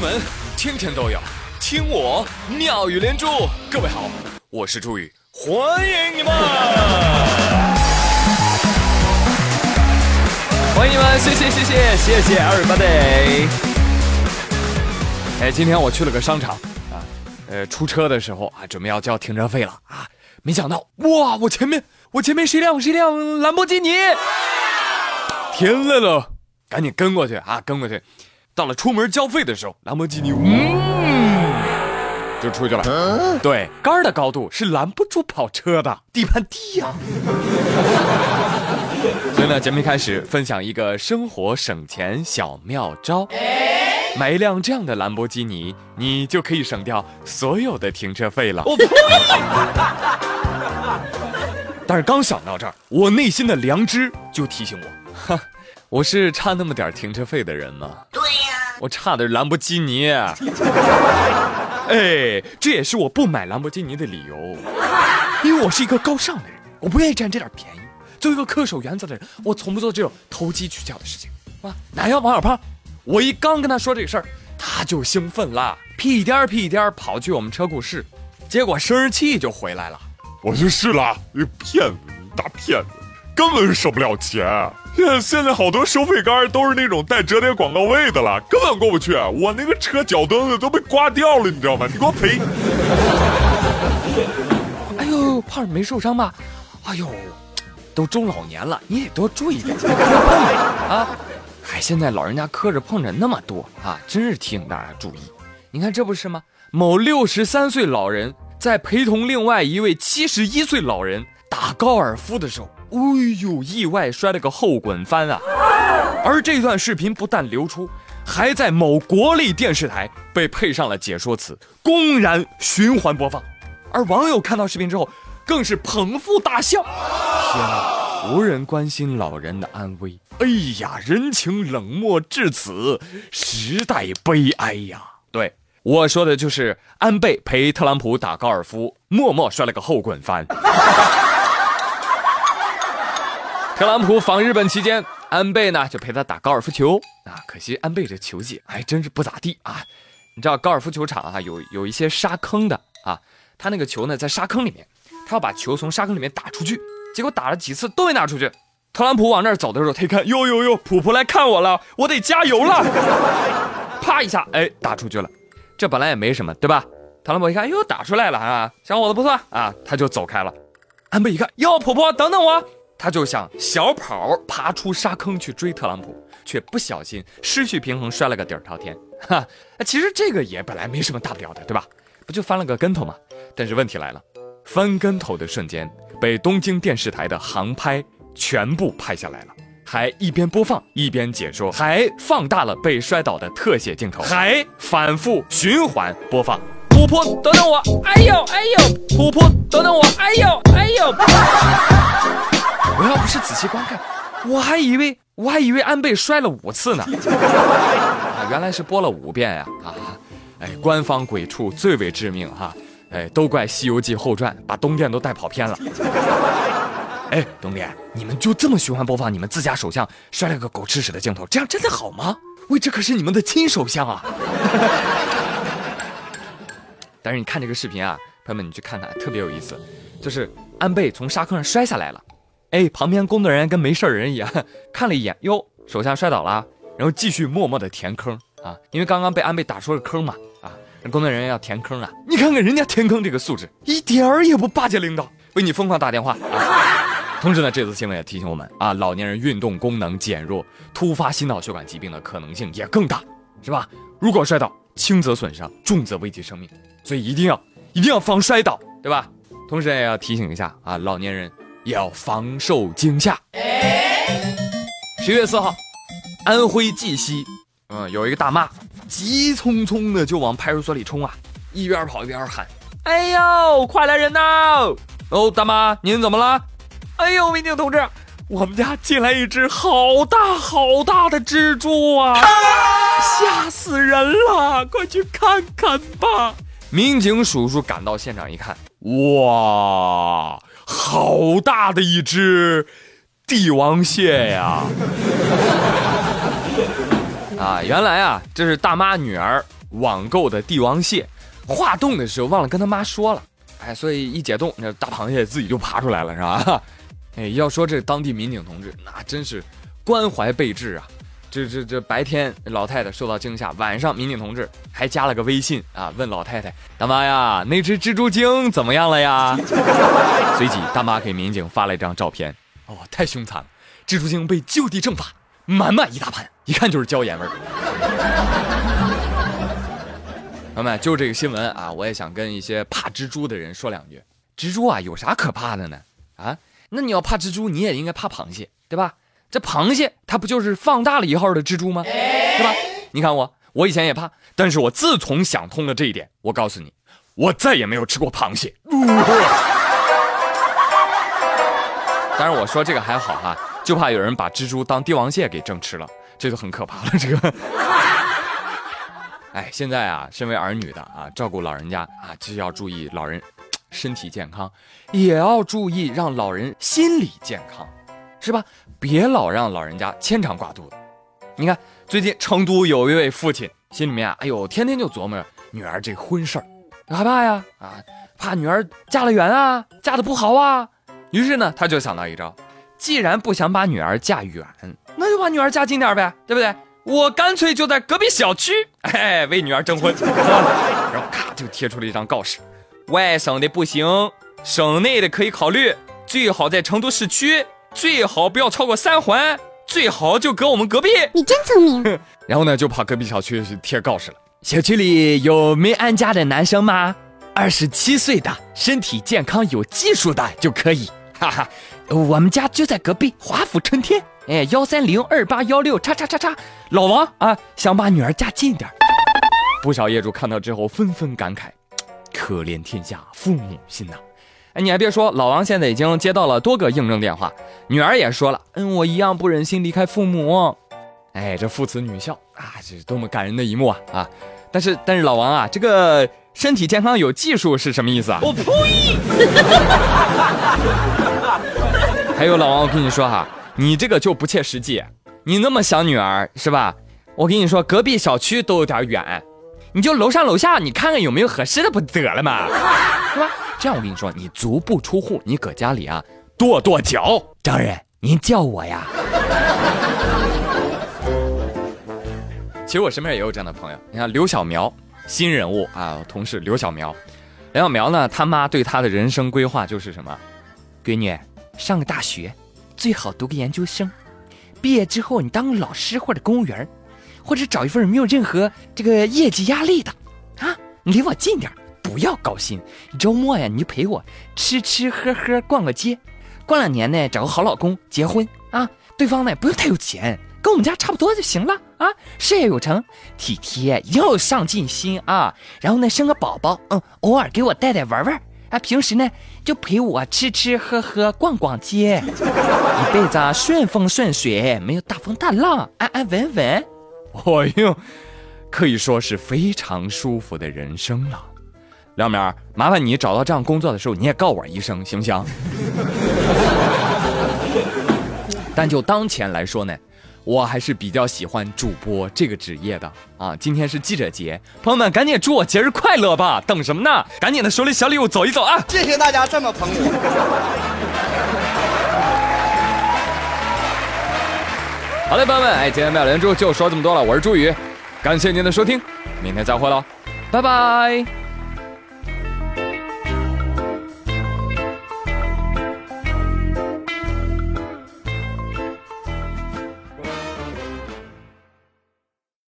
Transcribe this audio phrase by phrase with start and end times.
[0.00, 0.18] 闻
[0.56, 1.20] 天天都有，
[1.60, 3.26] 听我妙语连珠。
[3.70, 4.08] 各位好，
[4.48, 6.32] 我是朱宇，欢迎你们！
[10.74, 13.46] 欢迎你们，谢谢谢谢谢谢 everybody。
[15.42, 16.52] 哎，今天我去了个商场
[16.90, 17.04] 啊，
[17.50, 20.08] 呃，出车的时候啊，准备要交停车费了啊，
[20.42, 23.90] 没想到哇，我前面我前面是一辆是一辆兰博基尼，
[25.52, 26.30] 天来了，
[26.70, 28.02] 赶紧跟过去啊，跟过去。
[28.54, 30.78] 到了出门交费的时候，兰博基尼嗯
[32.42, 33.38] 就出去了。
[33.42, 36.92] 对，杆的高度是拦不住跑车的，底盘低呀。
[39.34, 43.28] 所以呢，节目一开始分享一个生活省钱小妙招：
[44.18, 48.64] 买一辆这样的兰博基尼，你就可以省掉所有的停车费了。
[51.86, 55.38] 但是刚想到这儿，我内心的良知就提醒我：哈，
[55.88, 57.90] 我是差那么点停车费的人吗？
[58.80, 60.10] 我差的是兰博基尼。
[60.10, 60.34] 哎，
[62.58, 64.56] 这也是我不买兰博基尼的理由，
[65.44, 67.80] 因为我是一个高尚的人，我不愿意占这点便宜。
[68.18, 71.30] 作为一个恪守原则的人，我从不做这种投机取巧的事情。
[71.62, 72.58] 啊，哪要王小胖？
[73.04, 74.24] 我一刚跟他说这个事儿，
[74.56, 78.04] 他就兴奋了，屁颠儿屁颠儿跑去我们车库试，
[78.48, 80.00] 结果生日气就回来了。
[80.42, 81.96] 我去试了，你骗子，
[82.36, 82.88] 大骗子，
[83.40, 84.70] 根本省不了钱。
[84.94, 89.14] 现 现在好多收费杆都是那种带折叠广告位的了，根本过不去。
[89.14, 91.86] 我那个车脚蹬子都被刮掉了，你知道吗？
[91.90, 92.36] 你给我赔！
[94.98, 96.34] 哎呦，胖没受伤吧？
[96.84, 97.08] 哎呦。
[97.94, 99.76] 都中老年了，你得多注意点
[100.88, 101.08] 啊！
[101.72, 105.18] 哎，现在老人家磕着碰着那么多啊，真是提醒大家注意。
[105.70, 106.42] 你看这不是吗？
[106.70, 112.98] 某六十三岁老人在陪同另外一位七十一岁老人打高尔夫的时候，哎
[113.40, 115.40] 呦，意外摔了个后滚翻啊！
[116.24, 117.88] 而这段视频不但流出，
[118.24, 123.42] 还在某国立电视台被配上了解说词，公然循环播放。
[123.92, 125.08] 而网友看到视频之后。
[125.46, 128.32] 更是捧腹大笑，天哪！
[128.32, 130.46] 无人关心老人的安危，哎
[130.78, 133.00] 呀，人情冷漠至此，
[133.32, 135.02] 时代悲哀呀！
[135.32, 135.52] 对，
[135.82, 140.46] 我说的就是安倍陪特朗普打高尔夫，默默摔了个后滚翻。
[143.80, 149.82] 特朗普访日本期间，安倍呢就陪他打高尔夫球啊，可惜安倍这球技还真是不咋地啊！
[150.36, 153.18] 你知道高尔夫球场啊有有一些沙坑的啊，
[153.56, 154.86] 他那个球呢在沙坑里面。
[155.26, 156.78] 他要把球从沙坑里面打出去，
[157.14, 158.52] 结果打了几次都没打出去。
[158.92, 162.84] 特朗普往那儿走的时候，他一看，哟哟哟，普普来看我了，我得加油了。
[164.02, 165.30] 啪一下，哎，打出去了。
[165.78, 166.84] 这本来也没什么，对吧？
[167.24, 170.52] 特朗普一看，哟，打出来了啊，小伙子不错啊，他就走开了。
[171.08, 172.62] 安倍一看，哟，普普，等等我，
[173.00, 178.94] 他就想小跑爬出沙坑去追特朗普，却不小心失去平衡，摔了个底儿朝天。
[179.26, 179.42] 哈，
[179.86, 181.82] 其实这个也本来没什么大不了的，对吧？
[182.26, 183.14] 不就翻了个跟头吗？
[183.56, 184.20] 但是问题来了。
[184.66, 185.90] 翻跟头的瞬间
[186.20, 189.46] 被东京电视台的航拍全部拍下来了，
[189.84, 196.60] 还一边播放一边解说，还放大了被摔倒的特写镜头，还反复循环播放。
[196.90, 198.78] 琥珀等等我，哎呦哎呦，
[199.16, 201.14] 琥珀等等我，哎呦哎呦。
[203.00, 203.98] 我要不是仔细观看，
[204.46, 209.66] 我还以为我还以为安倍摔了五次呢，啊，原来是播了五遍呀！
[209.82, 209.94] 啊，
[210.58, 212.74] 哎，官方鬼畜最为致命哈。
[213.10, 215.76] 哎，都怪《西游记后传》把东电都带跑偏了。
[217.30, 222.36] 哎，东电，你们就这么循环播放你们自家首相摔了个狗吃屎的镜头，这样真的好吗？
[222.68, 224.22] 喂，这可是你们的亲首相啊！
[227.22, 229.80] 但是你看这个视频啊，朋友们，你去看看，特别有意思，
[230.22, 232.22] 就是安倍从沙坑上摔下来了，
[232.70, 234.48] 哎，旁边工作人员跟没事人一样，
[234.92, 236.64] 看了一眼，哟，手下摔倒了，
[236.96, 240.34] 然后继续默默的填坑啊，因为刚刚被安倍打出了坑嘛。
[240.60, 240.72] 啊
[241.10, 242.12] 工作人员要填坑啊！
[242.28, 246.36] 你看看人家填坑这个素质，一点儿也不巴结领导，为你疯狂打电话。
[247.40, 250.62] 同时呢，这次新闻也提醒我们啊，老年人运动功能减弱，
[250.92, 253.24] 突发心脑血管疾病的可能性也更大，
[253.62, 253.88] 是吧？
[254.18, 256.68] 如果摔倒，轻则损伤，重则危及生命，
[257.02, 257.58] 所以一定要
[257.94, 259.26] 一定要防摔倒，对吧？
[259.70, 261.50] 同时也要提醒一下啊，老年人
[261.84, 263.38] 要防受惊吓。
[265.24, 265.74] 十月四号，
[266.44, 267.44] 安徽绩溪，
[267.88, 268.68] 嗯，有一个大妈。
[269.08, 271.34] 急匆匆的就往派出所里冲啊，
[271.72, 272.64] 一边跑一边喊
[273.02, 274.40] ：“哎呦，快来人呐！
[275.30, 276.62] 哦，大妈，您怎么了？
[277.16, 278.08] 哎呦，民警同志，
[278.48, 282.40] 我们家进来一只好大好大的蜘蛛啊，
[283.40, 284.86] 吓死人了！
[284.86, 286.54] 快去看看吧！”
[286.90, 290.56] 民警叔叔赶到现场一看，哇，
[290.92, 292.84] 好大的一只
[293.46, 294.82] 帝王蟹呀！
[297.56, 301.24] 啊，原来啊，这是大妈女儿网购的帝王蟹，
[301.68, 303.42] 化冻的时候忘了跟他妈说了，
[303.84, 306.82] 哎，所以一解冻，那大螃蟹自己就爬出来了，是吧？
[307.38, 309.62] 哎，要说这当地民警同志，那真是
[310.02, 311.06] 关怀备至啊。
[311.50, 319.56] 这这这白天老太太受到惊吓，晚上民警同志还加了个微信啊，问老太太大妈呀，那只蜘蛛精怎么样了呀？
[320.56, 322.54] 随即大妈给民警发了一张照片，
[322.86, 323.66] 哦，太凶残了，
[324.06, 325.32] 蜘蛛精被就地正法，
[325.64, 327.50] 满满一大盘，一看就是椒盐味儿。
[330.74, 334.22] 朋友们，就这个新闻啊，我也想跟一些怕蜘蛛的人说两句，
[334.56, 336.00] 蜘蛛啊有啥可怕的呢？
[336.36, 336.56] 啊，
[336.90, 339.14] 那你要怕蜘蛛，你也应该怕螃蟹，对吧？
[339.50, 342.02] 这螃蟹它不就是放大了一号的蜘蛛吗？
[342.04, 342.72] 对吧？
[343.10, 346.92] 你看我，我以前也怕，但是我自从想通了这一点，我告诉你，
[347.34, 348.72] 我再也没有吃过螃蟹。
[352.38, 356.06] 当然我说这个还好哈，就怕有人把蜘蛛当帝王蟹给蒸吃了，
[356.38, 357.10] 这就很可怕了。
[357.18, 357.54] 这个，
[359.52, 363.42] 哎，现在啊，身为儿女的啊，照顾老人家啊，就要注意老人
[363.90, 364.70] 身体健康，
[365.10, 367.86] 也要注意让老人心理健康。
[368.40, 368.64] 是吧？
[368.98, 370.96] 别老让老人家牵肠挂肚的。
[371.56, 371.76] 你看，
[372.06, 376.64] 最近成都有一位父亲，心里面啊，哎呦，天天就琢磨着女儿这婚事儿，
[377.14, 377.94] 害怕呀，啊，
[378.38, 380.88] 怕女儿嫁得远啊，嫁得不好啊。
[381.30, 382.54] 于是呢，他就想到一招，
[382.96, 384.66] 既然不想把女儿嫁远，
[385.16, 386.74] 那就把女儿嫁近点呗，对不对？
[387.04, 388.72] 我干脆就在隔壁小区，
[389.02, 392.60] 哎，为女儿征婚， 然后咔就贴出了一张告示：
[393.08, 394.06] 外省的不行，
[394.62, 395.94] 省内的可以考虑，
[396.26, 397.64] 最好在成都市区。
[397.94, 401.08] 最好不要超过三环，最好就搁我们隔壁。
[401.34, 402.02] 你真聪明。
[402.46, 404.36] 然后呢，就跑隔壁小区去贴告示了。
[404.62, 407.14] 小区里有没安家的男生吗？
[407.54, 411.10] 二十七岁的，身体健康、有技术的就可以。
[411.38, 411.68] 哈哈，
[412.08, 414.22] 我们家就在隔壁华府春天。
[414.46, 416.56] 哎，幺三零二八幺六叉叉叉叉。
[416.90, 418.88] 老王啊，想把女儿嫁近点。
[419.82, 421.70] 不少业主看到之后纷纷感慨：
[422.32, 424.14] 可怜天下父母心呐。
[424.72, 427.52] 哎，你还别说，老王现在已经接到了多个应征电话，
[427.88, 430.76] 女儿也说了，嗯，我一样不忍心离开父母。
[431.32, 434.28] 哎，这父慈女孝啊，这是多么感人的一幕啊啊！
[434.72, 438.40] 但是，但是老王啊，这个身体健康有技术是什么意思啊？
[438.42, 438.62] 我呸！
[442.36, 445.02] 还有老王，我跟你说哈，你这个就不切实际。
[445.44, 446.94] 你那么想女儿是吧？
[447.36, 449.42] 我跟你说，隔壁小区都有点远，
[449.92, 452.66] 你就楼上楼下，你看看有没有合适的不得了嘛，
[453.34, 453.50] 是吧？
[453.80, 456.22] 这样我跟你说，你足不出户，你搁家里啊
[456.58, 457.42] 跺跺脚。
[457.62, 459.06] 张人，您叫我呀。
[462.84, 464.92] 其实我身边也有这样的朋友，你看刘小苗，
[465.26, 467.16] 新人物啊，同事刘小苗。
[467.72, 470.38] 刘小苗呢，他妈对他的人生规划就是什么？
[471.02, 471.34] 闺女，
[471.78, 472.52] 上个大学，
[472.98, 474.10] 最好读个研究生，
[474.82, 476.86] 毕业之后你当个老师或者公务员，
[477.42, 480.12] 或者找一份没有任何这个业绩压力的，
[480.58, 481.72] 啊，你离我近点。
[482.10, 482.80] 不要高薪，
[483.18, 484.24] 周末呀，你就陪我
[484.56, 486.18] 吃吃喝喝，逛个街，
[486.66, 488.88] 过两年呢，找个好老公结婚啊。
[489.16, 492.08] 对方呢不用太有钱，跟我们家差不多就行了啊。
[492.38, 493.04] 事业有成，
[493.38, 495.54] 体贴，要上进心啊。
[495.80, 498.78] 然后呢，生个宝宝，嗯，偶尔给我带带玩玩啊。
[498.80, 499.30] 平时呢
[499.64, 506.84] 就陪我吃吃喝喝，逛逛街，一辈子顺风顺水，没有大风大浪，安安稳稳。
[507.44, 507.96] 哎呦，
[508.68, 511.46] 可以说是非常舒服的人生了。
[512.20, 515.42] 梁苗，麻烦你找到这样工作的时候，你也告我一声，行不行？
[518.76, 519.96] 但就当前来说呢，
[520.44, 523.56] 我还是比较喜欢主播这个职业的啊。
[523.56, 526.62] 今天是记者节，朋友们赶紧祝我节日快乐吧！
[526.66, 527.24] 等什么呢？
[527.40, 528.78] 赶紧的，手里小礼物走一走啊！
[528.86, 529.96] 谢谢大家这么捧我。
[535.30, 537.74] 好嘞，朋友们，哎，今天妙连珠就说这么多了，我是朱宇，
[538.22, 539.00] 感谢您的收听，
[539.42, 540.04] 明天再会喽，
[540.50, 541.39] 拜拜。